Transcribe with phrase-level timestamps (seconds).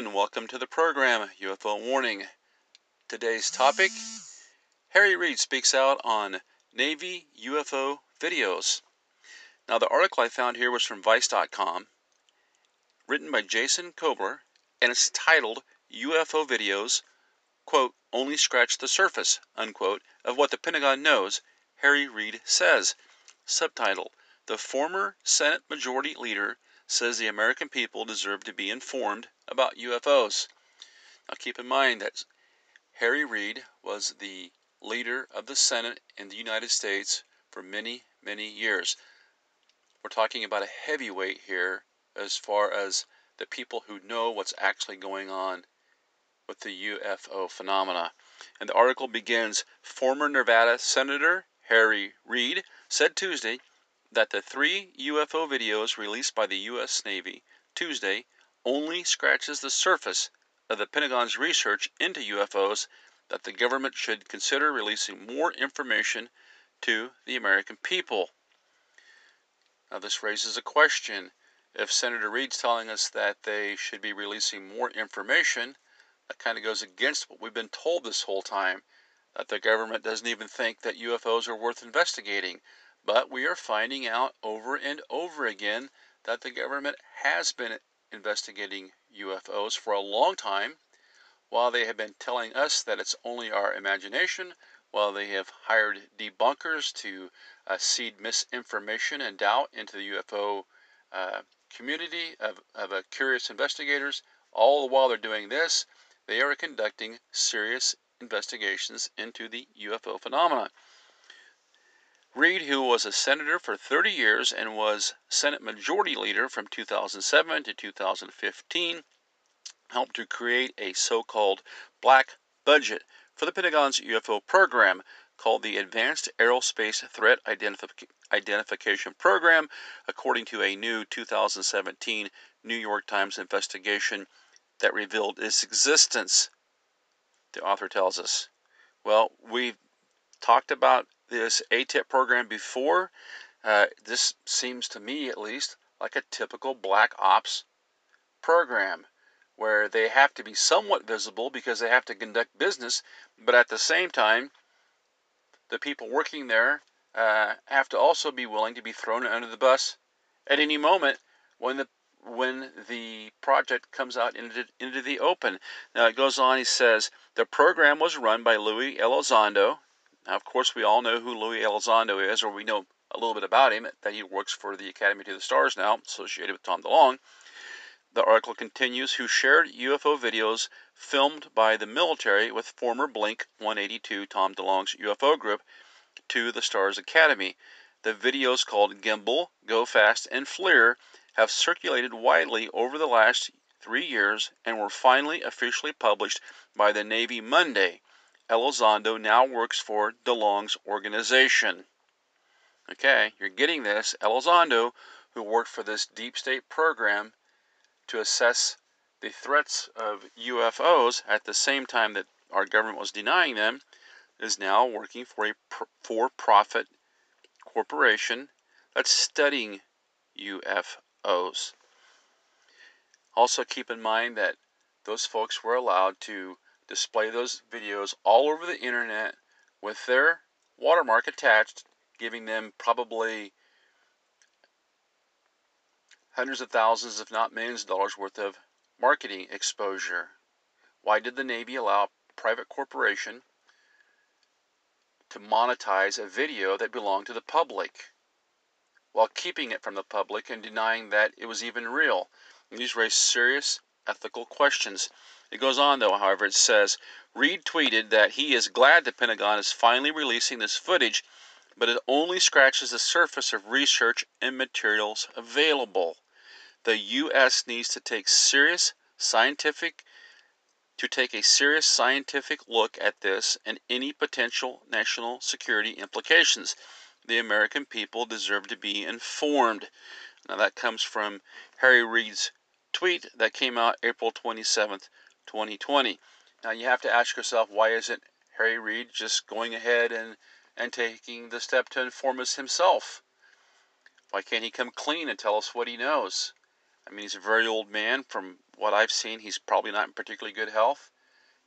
[0.00, 2.24] and welcome to the program UFO Warning.
[3.06, 3.90] Today's topic
[4.88, 6.40] Harry Reid speaks out on
[6.72, 8.80] Navy UFO videos.
[9.68, 11.86] Now, the article I found here was from Vice.com,
[13.06, 14.38] written by Jason Koebler,
[14.80, 17.02] and it's titled UFO Videos,
[17.66, 21.42] quote, only scratch the surface, unquote, of what the Pentagon knows,
[21.82, 22.94] Harry Reid says.
[23.44, 24.12] Subtitle
[24.46, 26.56] The former Senate Majority Leader
[26.92, 30.48] says the American people deserve to be informed about UFOs.
[31.28, 32.24] Now keep in mind that
[32.94, 34.50] Harry Reid was the
[34.80, 38.96] leader of the Senate in the United States for many, many years.
[40.02, 41.84] We're talking about a heavyweight here
[42.16, 45.66] as far as the people who know what's actually going on
[46.48, 48.12] with the UFO phenomena.
[48.58, 53.60] And the article begins Former Nevada Senator Harry Reid said Tuesday
[54.12, 57.04] that the three UFO videos released by the U.S.
[57.04, 58.26] Navy Tuesday
[58.64, 60.30] only scratches the surface
[60.68, 62.86] of the Pentagon's research into UFOs
[63.28, 66.28] that the government should consider releasing more information
[66.80, 68.30] to the American people.
[69.90, 71.32] Now, this raises a question.
[71.74, 75.76] If Senator Reid's telling us that they should be releasing more information,
[76.28, 78.82] that kind of goes against what we've been told this whole time
[79.36, 82.60] that the government doesn't even think that UFOs are worth investigating.
[83.02, 85.90] But we are finding out over and over again
[86.24, 87.80] that the government has been
[88.12, 90.78] investigating UFOs for a long time,
[91.48, 94.54] while they have been telling us that it's only our imagination,
[94.90, 97.30] while they have hired debunkers to
[97.66, 100.66] uh, seed misinformation and doubt into the UFO
[101.10, 104.22] uh, community of, of uh, curious investigators.
[104.52, 105.86] All the while they're doing this,
[106.26, 110.70] they are conducting serious investigations into the UFO phenomena.
[112.34, 117.64] Reid, who was a senator for 30 years and was Senate Majority Leader from 2007
[117.64, 119.02] to 2015,
[119.88, 121.62] helped to create a so called
[122.00, 123.02] black budget
[123.34, 125.02] for the Pentagon's UFO program
[125.36, 129.68] called the Advanced Aerospace Threat Identif- Identification Program,
[130.06, 132.30] according to a new 2017
[132.62, 134.28] New York Times investigation
[134.78, 136.48] that revealed its existence.
[137.54, 138.48] The author tells us.
[139.04, 139.78] Well, we've
[140.40, 143.10] talked about this ATIP program before.
[143.64, 147.64] Uh, this seems to me, at least, like a typical black ops
[148.42, 149.06] program
[149.56, 153.02] where they have to be somewhat visible because they have to conduct business,
[153.38, 154.50] but at the same time,
[155.68, 156.82] the people working there
[157.14, 159.98] uh, have to also be willing to be thrown under the bus
[160.46, 161.18] at any moment
[161.58, 161.88] when the
[162.22, 165.58] when the project comes out into, into the open.
[165.94, 169.78] Now it goes on, he says, the program was run by Louis Elizondo,
[170.26, 173.32] now, of course, we all know who Louis Elizondo is, or we know a little
[173.32, 176.62] bit about him, that he works for the Academy to the Stars now, associated with
[176.62, 177.18] Tom DeLonge.
[178.12, 184.26] The article continues who shared UFO videos filmed by the military with former Blink 182
[184.26, 185.62] Tom DeLonge's UFO group
[186.28, 187.56] to the Stars Academy.
[188.02, 190.96] The videos called Gimbal, Go Fast, and FLIR
[191.34, 196.40] have circulated widely over the last three years and were finally officially published
[196.76, 198.02] by the Navy Monday.
[198.50, 201.86] Elizondo now works for DeLonge's organization.
[202.90, 204.16] Okay, you're getting this.
[204.20, 204.92] Elizondo,
[205.34, 207.32] who worked for this deep state program
[208.08, 208.76] to assess
[209.20, 213.82] the threats of UFOs at the same time that our government was denying them,
[214.40, 215.54] is now working for a
[216.02, 216.88] for profit
[217.64, 218.48] corporation
[218.96, 219.80] that's studying
[220.36, 221.72] UFOs.
[223.36, 224.56] Also, keep in mind that
[225.04, 226.58] those folks were allowed to
[226.90, 229.36] display those videos all over the internet
[229.80, 230.40] with their
[230.76, 231.84] watermark attached,
[232.18, 233.52] giving them probably
[236.32, 238.58] hundreds of thousands, if not millions of dollars worth of
[239.00, 240.30] marketing exposure.
[241.02, 243.42] Why did the Navy allow a private corporation
[245.30, 248.10] to monetize a video that belonged to the public
[249.12, 252.28] while keeping it from the public and denying that it was even real?
[252.70, 255.08] And these raise serious ethical questions.
[255.50, 256.96] It goes on, though, however, it says
[257.34, 261.24] Reid tweeted that he is glad the Pentagon is finally releasing this footage,
[261.76, 266.18] but it only scratches the surface of research and materials available.
[266.84, 267.66] The U.S.
[267.66, 270.04] needs to take serious scientific
[270.98, 276.76] to take a serious scientific look at this and any potential national security implications.
[277.26, 279.90] The American people deserve to be informed.
[280.48, 281.42] Now that comes from
[281.78, 282.52] Harry Reid's
[282.92, 285.08] tweet that came out April 27th,
[285.50, 286.18] 2020.
[286.62, 288.22] Now you have to ask yourself, why isn't
[288.56, 290.36] Harry Reid just going ahead and,
[290.76, 293.22] and taking the step to inform us himself?
[294.30, 296.52] Why can't he come clean and tell us what he knows?
[297.06, 298.22] I mean, he's a very old man.
[298.22, 301.10] From what I've seen, he's probably not in particularly good health.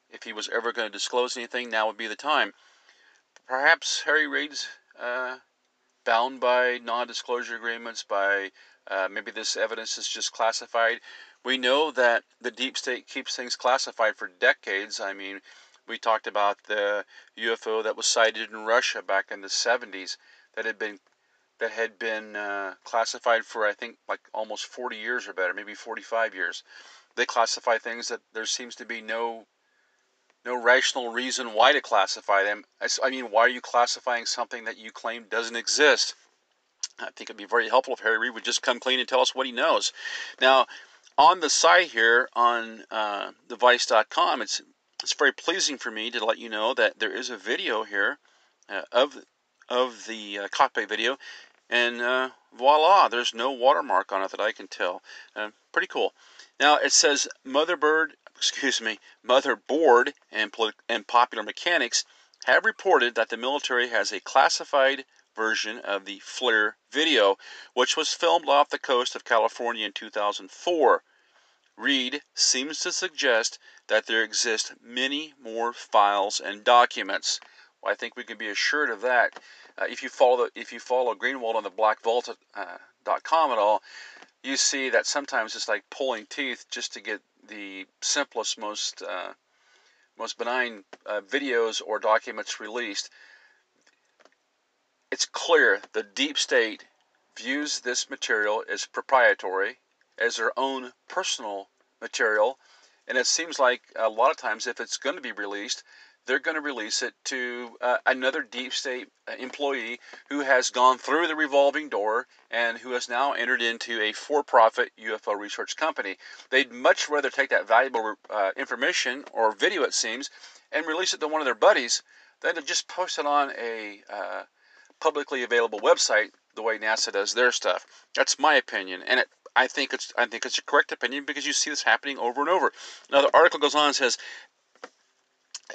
[0.10, 2.54] If he was ever going to disclose anything, now would be the time.
[3.48, 5.40] Perhaps Harry Reid's uh,
[6.06, 8.52] bound by non-disclosure agreements, by
[8.88, 11.00] uh, maybe this evidence is just classified.
[11.44, 15.00] We know that the deep state keeps things classified for decades.
[15.00, 15.42] I mean,
[15.88, 17.06] we talked about the
[17.38, 20.18] UFO that was sighted in Russia back in the 70s
[20.56, 21.00] that had been
[21.60, 25.76] that had been uh, classified for I think like almost 40 years or better, maybe
[25.76, 26.64] 45 years.
[27.16, 29.46] They classify things that there seems to be no
[30.46, 32.64] no rational reason why to classify them.
[32.82, 36.16] I mean, why are you classifying something that you claim doesn't exist?
[37.00, 39.22] I think it'd be very helpful if Harry Reid would just come clean and tell
[39.22, 39.94] us what he knows.
[40.42, 40.68] Now,
[41.18, 44.62] on the site here on uh, device.com, it's
[45.02, 48.20] it's very pleasing for me to let you know that there is a video here
[48.70, 49.24] uh, of
[49.70, 51.18] of the uh, cockpit video,
[51.70, 55.02] and uh, voila, there's no watermark on it that I can tell.
[55.36, 56.14] Uh, pretty cool.
[56.60, 60.54] Now it says Motherbird, excuse me, Motherboard and
[60.90, 62.06] and Popular Mechanics
[62.46, 67.38] have reported that the military has a classified version of the FLIR video,
[67.74, 71.04] which was filmed off the coast of California in 2004.
[71.76, 73.58] Reid seems to suggest
[73.88, 77.40] that there exist many more files and documents.
[77.82, 79.40] Well, I think we can be assured of that.
[79.78, 83.82] Uh, if you follow the, if you follow Greenewald on the blackvault.com uh, at all,
[84.44, 89.34] you see that sometimes it's like pulling teeth just to get the simplest, most uh,
[90.18, 93.10] most benign uh, videos or documents released
[95.14, 96.86] it's clear the deep state
[97.38, 99.78] views this material as proprietary,
[100.18, 101.70] as their own personal
[102.02, 102.58] material,
[103.08, 105.84] and it seems like a lot of times if it's going to be released,
[106.26, 110.00] they're going to release it to uh, another deep state uh, employee
[110.30, 114.92] who has gone through the revolving door and who has now entered into a for-profit
[114.98, 116.18] UFO research company.
[116.50, 120.32] They'd much rather take that valuable uh, information or video, it seems,
[120.72, 122.02] and release it to one of their buddies
[122.42, 124.44] than to just post it on a uh,
[125.04, 127.86] publicly available website the way NASA does their stuff.
[128.16, 131.46] That's my opinion, and it, I think it's I think it's a correct opinion because
[131.46, 132.72] you see this happening over and over.
[133.12, 134.18] Now the article goes on and says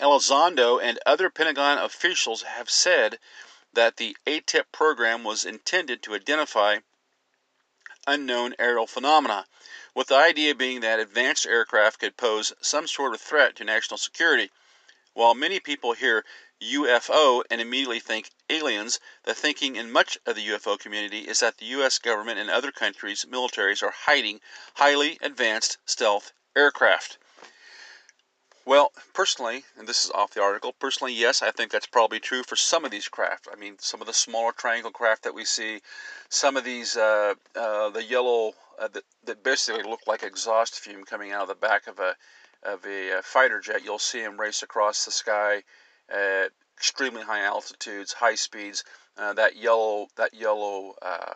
[0.00, 3.19] Elizondo and other Pentagon officials have said
[3.75, 6.78] that the ATIP program was intended to identify
[8.06, 9.44] unknown aerial phenomena,
[9.94, 13.98] with the idea being that advanced aircraft could pose some sort of threat to national
[13.98, 14.50] security.
[15.12, 16.25] While many people hear
[16.60, 21.58] UFO and immediately think aliens, the thinking in much of the UFO community is that
[21.58, 24.40] the US government and other countries' militaries are hiding
[24.75, 27.19] highly advanced stealth aircraft.
[28.64, 32.43] Well, personally, and this is off the article, personally, yes, I think that's probably true
[32.43, 33.49] for some of these craft.
[33.50, 35.81] I mean, some of the smaller triangle craft that we see,
[36.28, 41.04] some of these, uh, uh, the yellow, uh, that, that basically look like exhaust fume
[41.04, 42.16] coming out of the back of a,
[42.62, 43.84] of a uh, fighter jet.
[43.84, 45.62] You'll see them race across the sky
[46.08, 48.84] at extremely high altitudes, high speeds.
[49.16, 51.34] Uh, that yellow, that yellow, uh,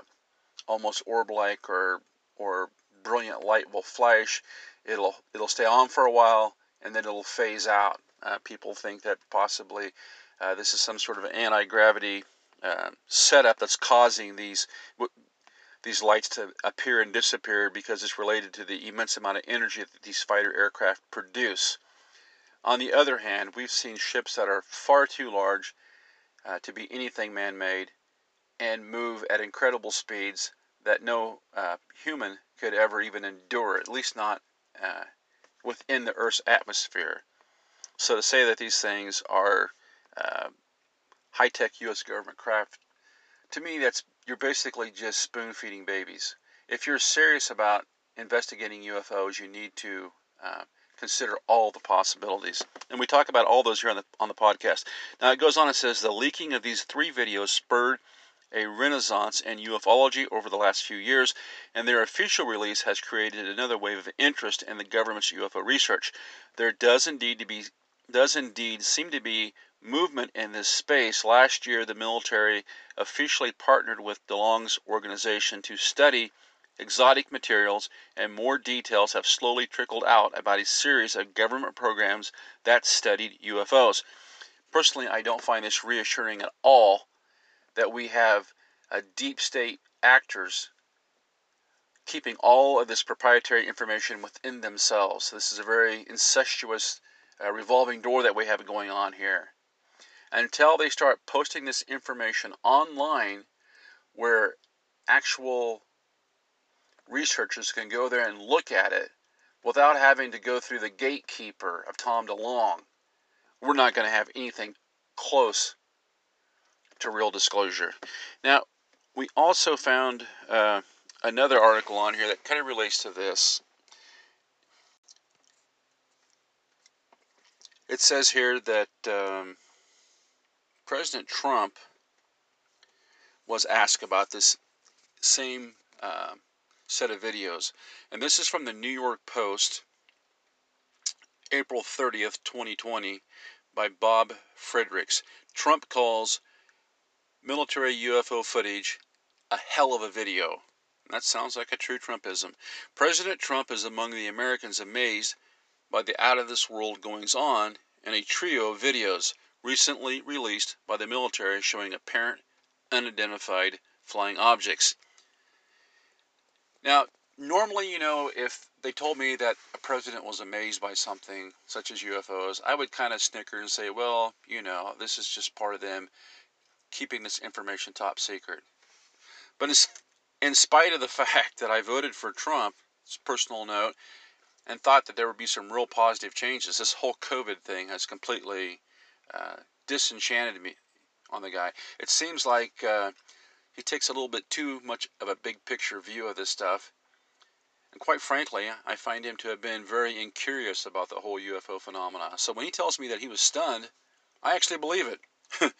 [0.69, 2.01] almost orb-like or
[2.37, 2.71] or
[3.03, 4.43] brilliant light will flash.
[4.85, 8.01] It'll it'll stay on for a while and then it'll phase out.
[8.23, 9.91] Uh, people think that possibly
[10.41, 12.25] uh, this is some sort of anti-gravity
[12.63, 14.67] uh, setup that's causing these
[15.83, 19.81] these lights to appear and disappear because it's related to the immense amount of energy
[19.81, 21.79] that these fighter aircraft produce.
[22.65, 25.75] On the other hand, we've seen ships that are far too large
[26.45, 27.91] uh, to be anything man made
[28.61, 30.53] and move at incredible speeds
[30.85, 34.43] that no uh, human could ever even endure, at least not
[34.81, 35.05] uh,
[35.65, 37.25] within the Earth's atmosphere.
[37.97, 39.73] So to say that these things are
[40.17, 40.51] uh,
[41.31, 42.03] high tech U.S.
[42.03, 42.79] government craft,
[43.51, 46.37] to me, that's you're basically just spoon feeding babies.
[46.69, 50.65] If you're serious about investigating UFOs, you need to uh,
[51.03, 52.63] consider all the possibilities.
[52.89, 54.85] And we talk about all those here on the on the podcast.
[55.21, 57.99] Now it goes on and says the leaking of these three videos spurred
[58.53, 61.35] a renaissance in ufology over the last few years,
[61.75, 66.13] and their official release has created another wave of interest in the government's UFO research.
[66.55, 67.65] There does indeed to be
[68.09, 71.25] does indeed seem to be movement in this space.
[71.25, 72.65] Last year, the military
[72.97, 76.31] officially partnered with DeLonge's organization to study
[76.79, 82.33] exotic materials, and more details have slowly trickled out about a series of government programs
[82.65, 84.03] that studied UFOs.
[84.71, 87.09] Personally, I don't find this reassuring at all
[87.75, 88.53] that we have
[89.17, 90.71] deep state actors
[92.05, 95.31] keeping all of this proprietary information within themselves.
[95.31, 97.01] This is a very incestuous
[97.43, 99.55] uh, revolving door that we have going on here.
[100.31, 103.45] Until they start posting this information online
[104.15, 104.57] where
[105.09, 105.83] actual
[107.09, 109.11] researchers can go there and look at it
[109.65, 112.81] without having to go through the gatekeeper of Tom DeLonge,
[113.61, 114.75] we're not going to have anything
[115.17, 115.77] close
[116.99, 117.93] to real disclosure.
[118.43, 118.63] Now,
[119.15, 120.83] we also found uh,
[121.23, 123.61] another article on here that kind of relates to this.
[127.89, 129.57] It says here that um,
[130.87, 131.77] President Trump
[133.47, 134.57] was asked about this
[135.21, 136.33] same uh,
[136.93, 137.73] set of videos.
[138.11, 139.83] And this is from the New York Post,
[141.51, 143.23] April 30th, 2020,
[143.75, 145.23] by Bob Fredericks.
[145.55, 146.41] Trump calls
[147.43, 148.99] military UFO footage
[149.51, 150.63] a hell of a video.
[151.09, 152.55] That sounds like a true Trumpism.
[152.95, 155.35] President Trump is among the Americans amazed
[155.91, 160.77] by the out of this world goings on in a trio of videos recently released
[160.87, 162.43] by the military showing apparent
[162.91, 164.95] unidentified flying objects.
[166.85, 167.07] Now,
[167.39, 171.91] normally, you know, if they told me that a president was amazed by something such
[171.91, 175.55] as UFOs, I would kind of snicker and say, well, you know, this is just
[175.55, 176.09] part of them
[176.91, 178.63] keeping this information top secret.
[179.59, 179.71] But
[180.41, 182.75] in spite of the fact that I voted for Trump,
[183.05, 183.95] it's personal note,
[184.67, 188.07] and thought that there would be some real positive changes, this whole COVID thing has
[188.07, 188.81] completely
[189.35, 190.77] uh, disenchanted me
[191.31, 191.73] on the guy.
[191.99, 193.11] It seems like uh,
[193.75, 196.93] he takes a little bit too much of a big picture view of this stuff.
[197.93, 201.81] And quite frankly, I find him to have been very incurious about the whole UFO
[201.81, 202.33] phenomena.
[202.37, 203.91] So when he tells me that he was stunned,
[204.43, 205.21] I actually believe it.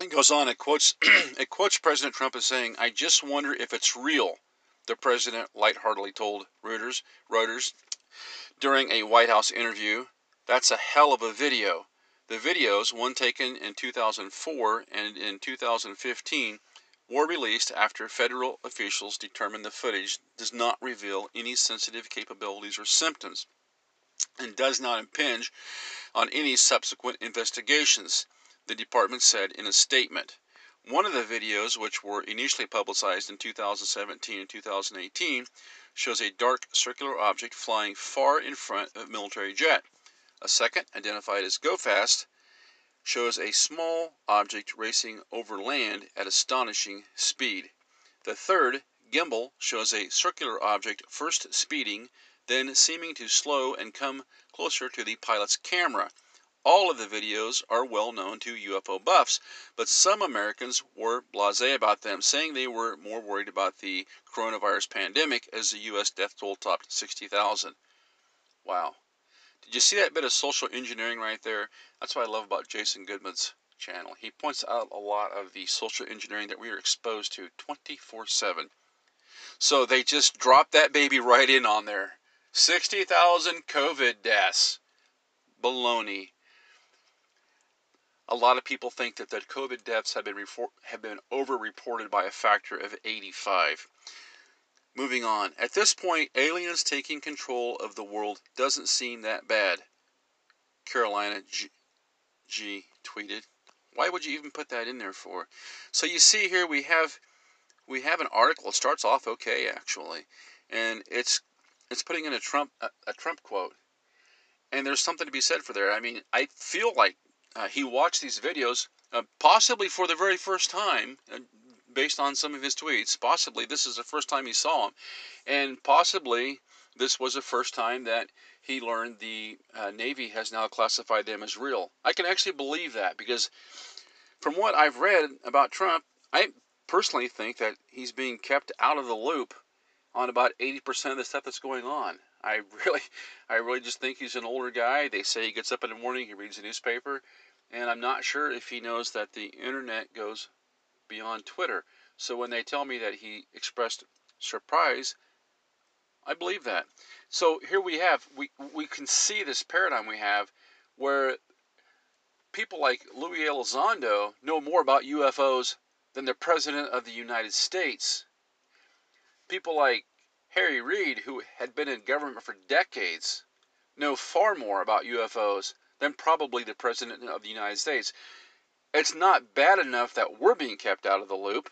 [0.00, 3.72] it goes on, it quotes, it quotes President Trump as saying, I just wonder if
[3.72, 4.38] it's real,
[4.86, 7.74] the president lightheartedly told Reuters, Reuters
[8.58, 10.06] during a White House interview.
[10.46, 11.86] That's a hell of a video.
[12.30, 16.60] The videos, one taken in 2004 and in 2015,
[17.08, 22.84] were released after federal officials determined the footage does not reveal any sensitive capabilities or
[22.84, 23.48] symptoms
[24.38, 25.52] and does not impinge
[26.14, 28.26] on any subsequent investigations,
[28.66, 30.38] the department said in a statement.
[30.84, 35.48] One of the videos, which were initially publicized in 2017 and 2018,
[35.94, 39.82] shows a dark circular object flying far in front of a military jet.
[40.42, 42.24] A second, identified as GoFast,
[43.02, 47.72] shows a small object racing over land at astonishing speed.
[48.24, 52.08] The third, Gimbal, shows a circular object first speeding,
[52.46, 56.10] then seeming to slow and come closer to the pilot's camera.
[56.64, 59.40] All of the videos are well known to UFO buffs,
[59.76, 64.88] but some Americans were blase about them, saying they were more worried about the coronavirus
[64.88, 66.08] pandemic as the U.S.
[66.08, 67.76] death toll topped 60,000.
[68.64, 68.96] Wow.
[69.70, 71.70] Did you see that bit of social engineering right there?
[72.00, 74.16] That's what I love about Jason Goodman's channel.
[74.18, 78.26] He points out a lot of the social engineering that we are exposed to 24
[78.26, 78.70] 7.
[79.60, 82.18] So they just dropped that baby right in on there.
[82.50, 84.80] 60,000 COVID deaths.
[85.62, 86.32] Baloney.
[88.28, 90.44] A lot of people think that the COVID deaths have been,
[90.82, 93.86] have been over-reported by a factor of 85.
[94.96, 95.54] Moving on.
[95.56, 99.78] At this point, aliens taking control of the world doesn't seem that bad.
[100.84, 101.70] Carolina G,
[102.48, 103.46] G tweeted.
[103.94, 105.48] Why would you even put that in there for?
[105.92, 107.18] So you see here we have
[107.86, 108.68] we have an article.
[108.68, 110.26] It starts off okay actually,
[110.68, 111.40] and it's
[111.90, 113.74] it's putting in a Trump a, a Trump quote,
[114.72, 115.92] and there's something to be said for there.
[115.92, 117.16] I mean, I feel like
[117.54, 121.38] uh, he watched these videos uh, possibly for the very first time, uh,
[121.94, 123.20] based on some of his tweets.
[123.20, 124.94] Possibly this is the first time he saw him,
[125.46, 126.60] and possibly
[126.96, 128.28] this was the first time that
[128.60, 131.90] he learned the uh, Navy has now classified them as real.
[132.04, 133.50] I can actually believe that because
[134.40, 136.48] from what I've read about Trump, I
[136.86, 139.54] personally think that he's being kept out of the loop
[140.14, 142.18] on about 80% of the stuff that's going on.
[142.42, 143.00] I really,
[143.48, 145.08] I really just think he's an older guy.
[145.08, 147.22] They say he gets up in the morning, he reads the newspaper,
[147.70, 150.48] and I'm not sure if he knows that the internet goes
[151.10, 151.84] beyond Twitter.
[152.16, 154.04] So when they tell me that he expressed
[154.38, 155.16] surprise,
[156.24, 156.86] I believe that.
[157.28, 160.52] So here we have we we can see this paradigm we have
[160.96, 161.36] where
[162.52, 165.76] people like Luis Elizondo know more about UFOs
[166.14, 168.26] than the president of the United States.
[169.48, 170.06] People like
[170.50, 173.44] Harry Reid, who had been in government for decades,
[173.96, 178.12] know far more about UFOs than probably the president of the United States.
[178.92, 181.70] It's not bad enough that we're being kept out of the loop,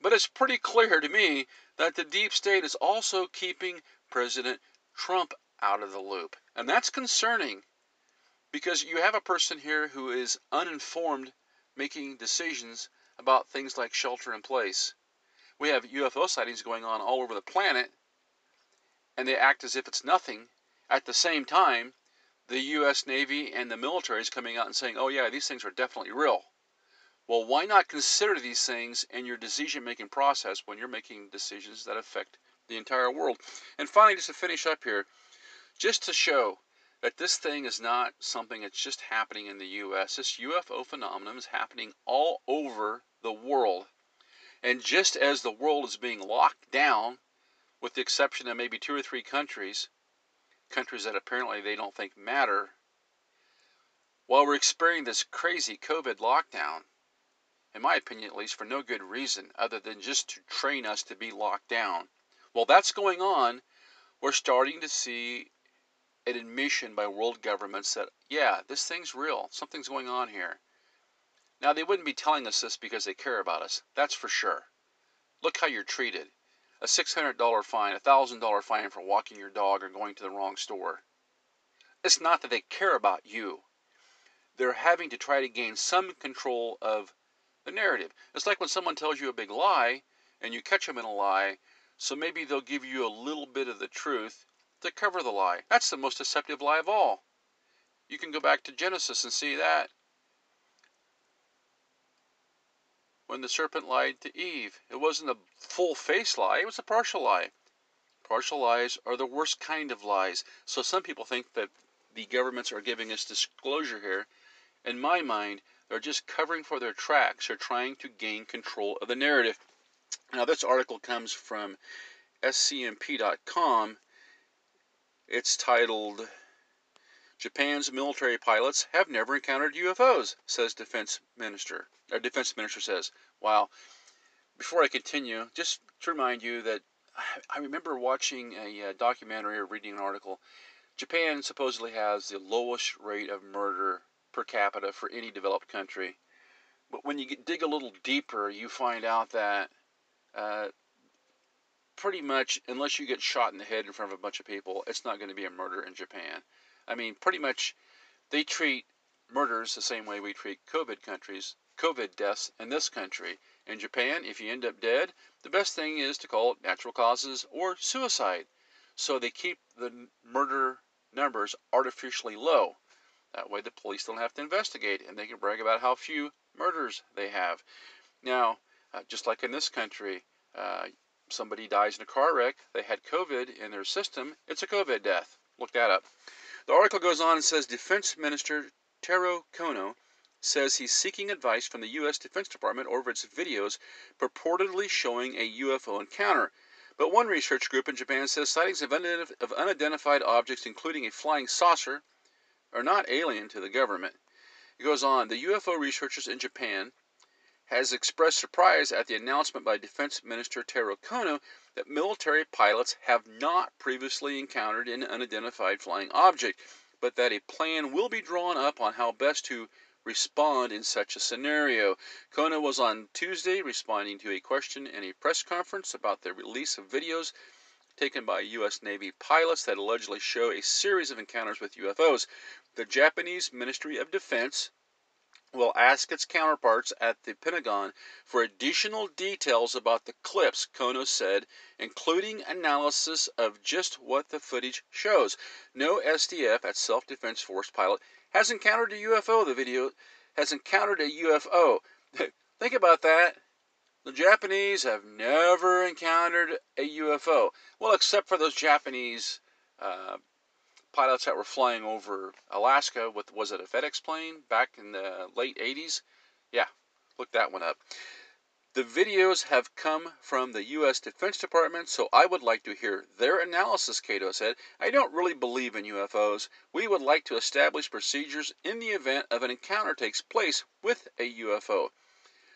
[0.00, 1.46] but it's pretty clear to me
[1.78, 4.60] that the deep state is also keeping President
[4.94, 5.32] Trump
[5.62, 6.36] out of the loop.
[6.54, 7.62] And that's concerning
[8.50, 11.32] because you have a person here who is uninformed
[11.74, 14.94] making decisions about things like shelter in place.
[15.58, 17.92] we have UFO sightings going on all over the planet,
[19.16, 20.48] and they act as if it's nothing.
[20.90, 21.94] At the same time,
[22.52, 23.06] the U.S.
[23.06, 26.12] Navy and the military is coming out and saying, oh, yeah, these things are definitely
[26.12, 26.42] real.
[27.26, 31.84] Well, why not consider these things in your decision making process when you're making decisions
[31.84, 32.36] that affect
[32.68, 33.38] the entire world?
[33.78, 35.06] And finally, just to finish up here,
[35.78, 36.58] just to show
[37.00, 41.38] that this thing is not something that's just happening in the U.S., this UFO phenomenon
[41.38, 43.86] is happening all over the world.
[44.62, 47.16] And just as the world is being locked down,
[47.80, 49.88] with the exception of maybe two or three countries,
[50.72, 52.70] countries that apparently they don't think matter,
[54.26, 56.80] while we're experiencing this crazy COVID lockdown,
[57.74, 61.02] in my opinion at least, for no good reason other than just to train us
[61.04, 62.08] to be locked down.
[62.52, 63.60] While that's going on,
[64.20, 65.50] we're starting to see
[66.26, 69.48] an admission by world governments that, yeah, this thing's real.
[69.50, 70.60] Something's going on here.
[71.60, 73.82] Now, they wouldn't be telling us this because they care about us.
[73.94, 74.62] That's for sure.
[75.42, 76.28] Look how you're treated.
[76.82, 80.56] A $600 fine, a $1,000 fine for walking your dog or going to the wrong
[80.56, 81.04] store.
[82.02, 83.62] It's not that they care about you.
[84.56, 87.14] They're having to try to gain some control of
[87.64, 88.12] the narrative.
[88.34, 90.02] It's like when someone tells you a big lie
[90.40, 91.58] and you catch them in a lie,
[91.98, 94.44] so maybe they'll give you a little bit of the truth
[94.80, 95.60] to cover the lie.
[95.70, 97.22] That's the most deceptive lie of all.
[98.08, 99.90] You can go back to Genesis and see that.
[103.26, 104.80] When the serpent lied to Eve.
[104.90, 107.50] It wasn't a full face lie, it was a partial lie.
[108.24, 110.44] Partial lies are the worst kind of lies.
[110.64, 111.68] So some people think that
[112.14, 114.26] the governments are giving us disclosure here.
[114.84, 117.48] In my mind, they're just covering for their tracks.
[117.48, 119.58] They're trying to gain control of the narrative.
[120.32, 121.76] Now, this article comes from
[122.42, 123.98] scmp.com.
[125.28, 126.28] It's titled
[127.42, 131.88] Japan's military pilots have never encountered UFOs, says defense minister.
[132.12, 133.10] Our defense minister says.
[133.40, 133.68] Wow.
[134.58, 136.82] Before I continue, just to remind you that
[137.50, 140.38] I remember watching a uh, documentary or reading an article.
[140.96, 146.16] Japan supposedly has the lowest rate of murder per capita for any developed country.
[146.92, 149.68] But when you dig a little deeper, you find out that
[150.32, 150.68] uh,
[151.96, 154.46] pretty much, unless you get shot in the head in front of a bunch of
[154.46, 156.44] people, it's not going to be a murder in Japan.
[156.88, 157.76] I mean, pretty much
[158.30, 158.86] they treat
[159.30, 163.38] murders the same way we treat COVID countries, COVID deaths in this country.
[163.66, 166.92] In Japan, if you end up dead, the best thing is to call it natural
[166.92, 168.46] causes or suicide.
[168.96, 170.80] So they keep the murder
[171.12, 172.76] numbers artificially low.
[173.32, 176.32] That way the police don't have to investigate and they can brag about how few
[176.54, 177.62] murders they have.
[178.22, 178.58] Now,
[178.92, 180.88] uh, just like in this country, uh,
[181.30, 185.02] somebody dies in a car wreck, they had COVID in their system, it's a COVID
[185.02, 185.38] death.
[185.58, 186.04] Look that up.
[186.64, 188.70] The article goes on and says Defense Minister
[189.00, 189.96] Taro Kono
[190.40, 192.18] says he's seeking advice from the U.S.
[192.18, 193.78] Defense Department over its videos
[194.16, 196.52] purportedly showing a UFO encounter.
[196.96, 202.04] But one research group in Japan says sightings of, unidentified objects, including a flying saucer,
[202.72, 204.14] are not alien to the government.
[204.78, 206.92] It goes on the UFO researchers in Japan
[207.72, 211.40] has expressed surprise at the announcement by Defense Minister Taro Kono
[211.74, 216.60] that military pilots have not previously encountered an unidentified flying object,
[217.00, 219.70] but that a plan will be drawn up on how best to
[220.04, 221.96] respond in such a scenario.
[222.30, 226.76] Kono was on Tuesday responding to a question in a press conference about the release
[226.76, 227.32] of videos
[227.96, 228.82] taken by U.S.
[228.82, 232.26] Navy pilots that allegedly show a series of encounters with UFOs.
[232.74, 234.68] The Japanese Ministry of Defense
[235.54, 237.92] will ask its counterparts at the Pentagon
[238.24, 241.46] for additional details about the clips, Kono said,
[241.78, 245.36] including analysis of just what the footage shows.
[245.74, 249.44] No SDF at Self Defense Force pilot has encountered a UFO.
[249.44, 249.90] The video
[250.36, 251.80] has encountered a UFO.
[252.58, 253.36] Think about that.
[254.04, 257.50] The Japanese have never encountered a UFO.
[257.78, 259.40] Well, except for those Japanese
[259.78, 260.16] uh,
[260.92, 265.28] pilots that were flying over Alaska with was it a FedEx plane back in the
[265.34, 266.02] late 80s?
[266.50, 266.66] Yeah,
[267.18, 267.78] look that one up.
[268.74, 270.98] The videos have come from the U.S.
[270.98, 274.56] Defense Department, so I would like to hear their analysis, Cato said.
[274.80, 276.48] I don't really believe in UFOs.
[276.72, 281.06] We would like to establish procedures in the event of an encounter takes place with
[281.18, 281.90] a UFO.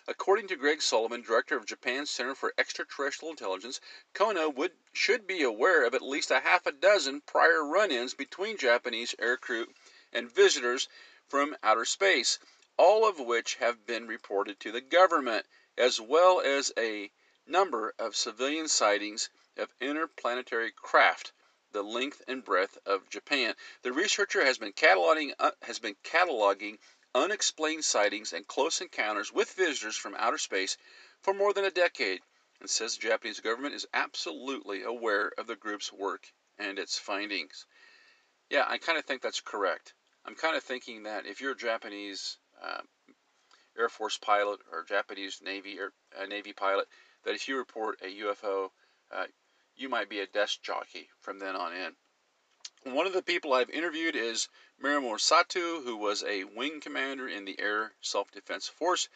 [0.08, 3.80] According to Greg Sullivan, director of Japan's Center for Extraterrestrial Intelligence,
[4.14, 8.56] Kono would should be aware of at least a half a dozen prior run-ins between
[8.56, 9.66] Japanese aircrew
[10.12, 10.88] and visitors
[11.26, 12.38] from outer space,
[12.76, 15.44] all of which have been reported to the government,
[15.76, 17.10] as well as a
[17.44, 21.32] number of civilian sightings of interplanetary craft
[21.72, 23.56] the length and breadth of Japan.
[23.82, 26.78] The researcher has been cataloging uh, has been cataloging
[27.16, 30.76] unexplained sightings and close encounters with visitors from outer space
[31.22, 32.20] for more than a decade.
[32.60, 37.66] and says the Japanese government is absolutely aware of the group's work and its findings.
[38.48, 39.94] Yeah, I kind of think that's correct.
[40.24, 42.80] I'm kind of thinking that if you're a Japanese uh,
[43.78, 46.88] Air Force pilot or Japanese Navy or uh, Navy pilot,
[47.24, 48.70] that if you report a UFO,
[49.10, 49.26] uh,
[49.74, 51.92] you might be a desk jockey from then on in.
[52.82, 57.46] One of the people I've interviewed is Miramori Sato, who was a wing commander in
[57.46, 59.08] the Air Self Defense Force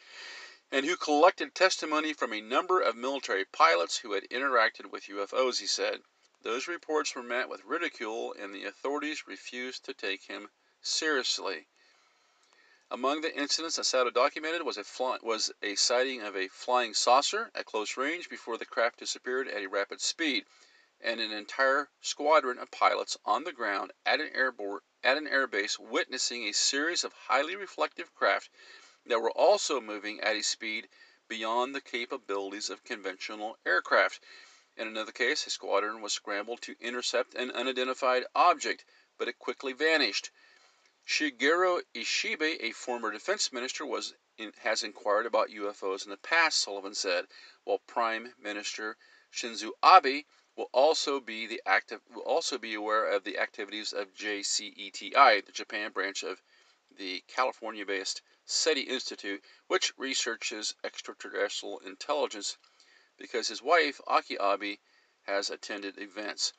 [0.71, 5.59] and who collected testimony from a number of military pilots who had interacted with UFOs,
[5.59, 6.03] he said.
[6.41, 10.49] Those reports were met with ridicule, and the authorities refused to take him
[10.81, 11.67] seriously.
[12.91, 14.87] Among the incidents that Sato documented was a,
[15.21, 19.63] was a sighting of a flying saucer at close range before the craft disappeared at
[19.63, 20.47] a rapid speed
[21.03, 25.79] and an entire squadron of pilots on the ground at an, airboard, at an airbase
[25.79, 28.51] witnessing a series of highly reflective craft
[29.07, 30.89] that were also moving at a speed
[31.27, 34.21] beyond the capabilities of conventional aircraft.
[34.77, 38.85] In another case, a squadron was scrambled to intercept an unidentified object,
[39.17, 40.31] but it quickly vanished.
[41.07, 46.59] Shigeru Ishiba, a former defense minister, was in, has inquired about UFOs in the past,
[46.59, 47.27] Sullivan said,
[47.65, 48.97] while Prime Minister
[49.33, 50.25] Shinzo Abe
[50.57, 55.53] will also be the active will also be aware of the activities of JCETI, the
[55.53, 56.43] Japan branch of
[56.91, 62.59] the California-based SETI Institute, which researches extraterrestrial intelligence,
[63.17, 64.79] because his wife Akie Abe
[65.23, 66.53] has attended events.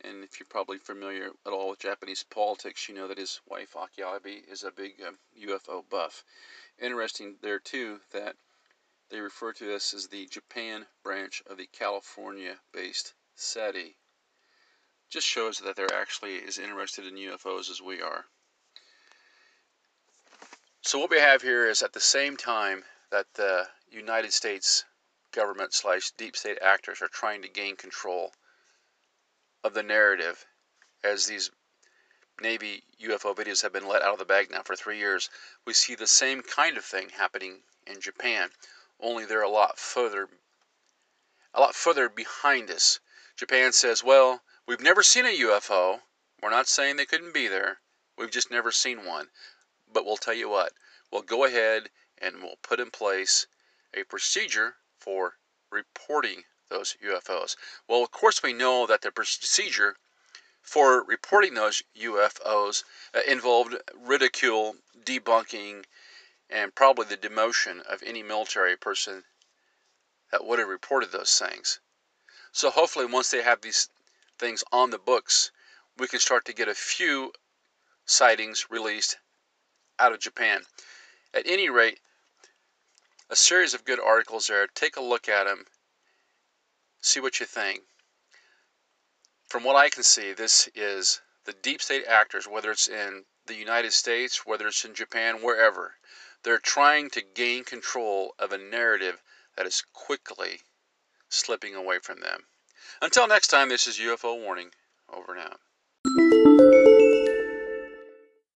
[0.00, 3.74] And if you're probably familiar at all with Japanese politics, you know that his wife
[3.74, 6.24] Akie Abe is a big um, UFO buff.
[6.78, 8.36] Interesting there too that
[9.08, 13.96] they refer to this as the Japan branch of the California-based SETI.
[15.10, 18.24] Just shows that they're actually as interested in UFOs as we are.
[20.80, 24.84] So what we have here is at the same time that the United States
[25.32, 28.32] government slash deep state actors are trying to gain control
[29.62, 30.46] of the narrative
[31.04, 31.50] as these
[32.40, 35.28] Navy UFO videos have been let out of the bag now for three years,
[35.66, 38.50] we see the same kind of thing happening in Japan,
[38.98, 40.28] only they're a lot further
[41.52, 42.98] a lot further behind us
[43.36, 46.00] Japan says, well, we've never seen a UFO.
[46.42, 47.80] We're not saying they couldn't be there.
[48.16, 49.28] We've just never seen one.
[49.92, 50.72] But we'll tell you what,
[51.12, 53.46] we'll go ahead and we'll put in place
[53.92, 55.34] a procedure for
[55.70, 57.56] reporting those UFOs.
[57.86, 59.96] Well, of course, we know that the procedure
[60.62, 65.84] for reporting those UFOs uh, involved ridicule, debunking,
[66.48, 69.24] and probably the demotion of any military person
[70.32, 71.80] that would have reported those things.
[72.56, 73.90] So hopefully, once they have these
[74.38, 75.50] things on the books,
[75.98, 77.34] we can start to get a few
[78.06, 79.18] sightings released
[79.98, 80.64] out of Japan.
[81.34, 82.00] At any rate,
[83.28, 84.66] a series of good articles there.
[84.68, 85.66] Take a look at them,
[87.02, 87.82] see what you think.
[89.46, 93.54] From what I can see, this is the deep state actors, whether it's in the
[93.54, 95.98] United States, whether it's in Japan, wherever.
[96.42, 99.22] They're trying to gain control of a narrative
[99.58, 100.62] that is quickly
[101.28, 102.46] slipping away from them.
[103.02, 104.70] Until next time, this is UFO Warning.
[105.12, 105.56] Over now.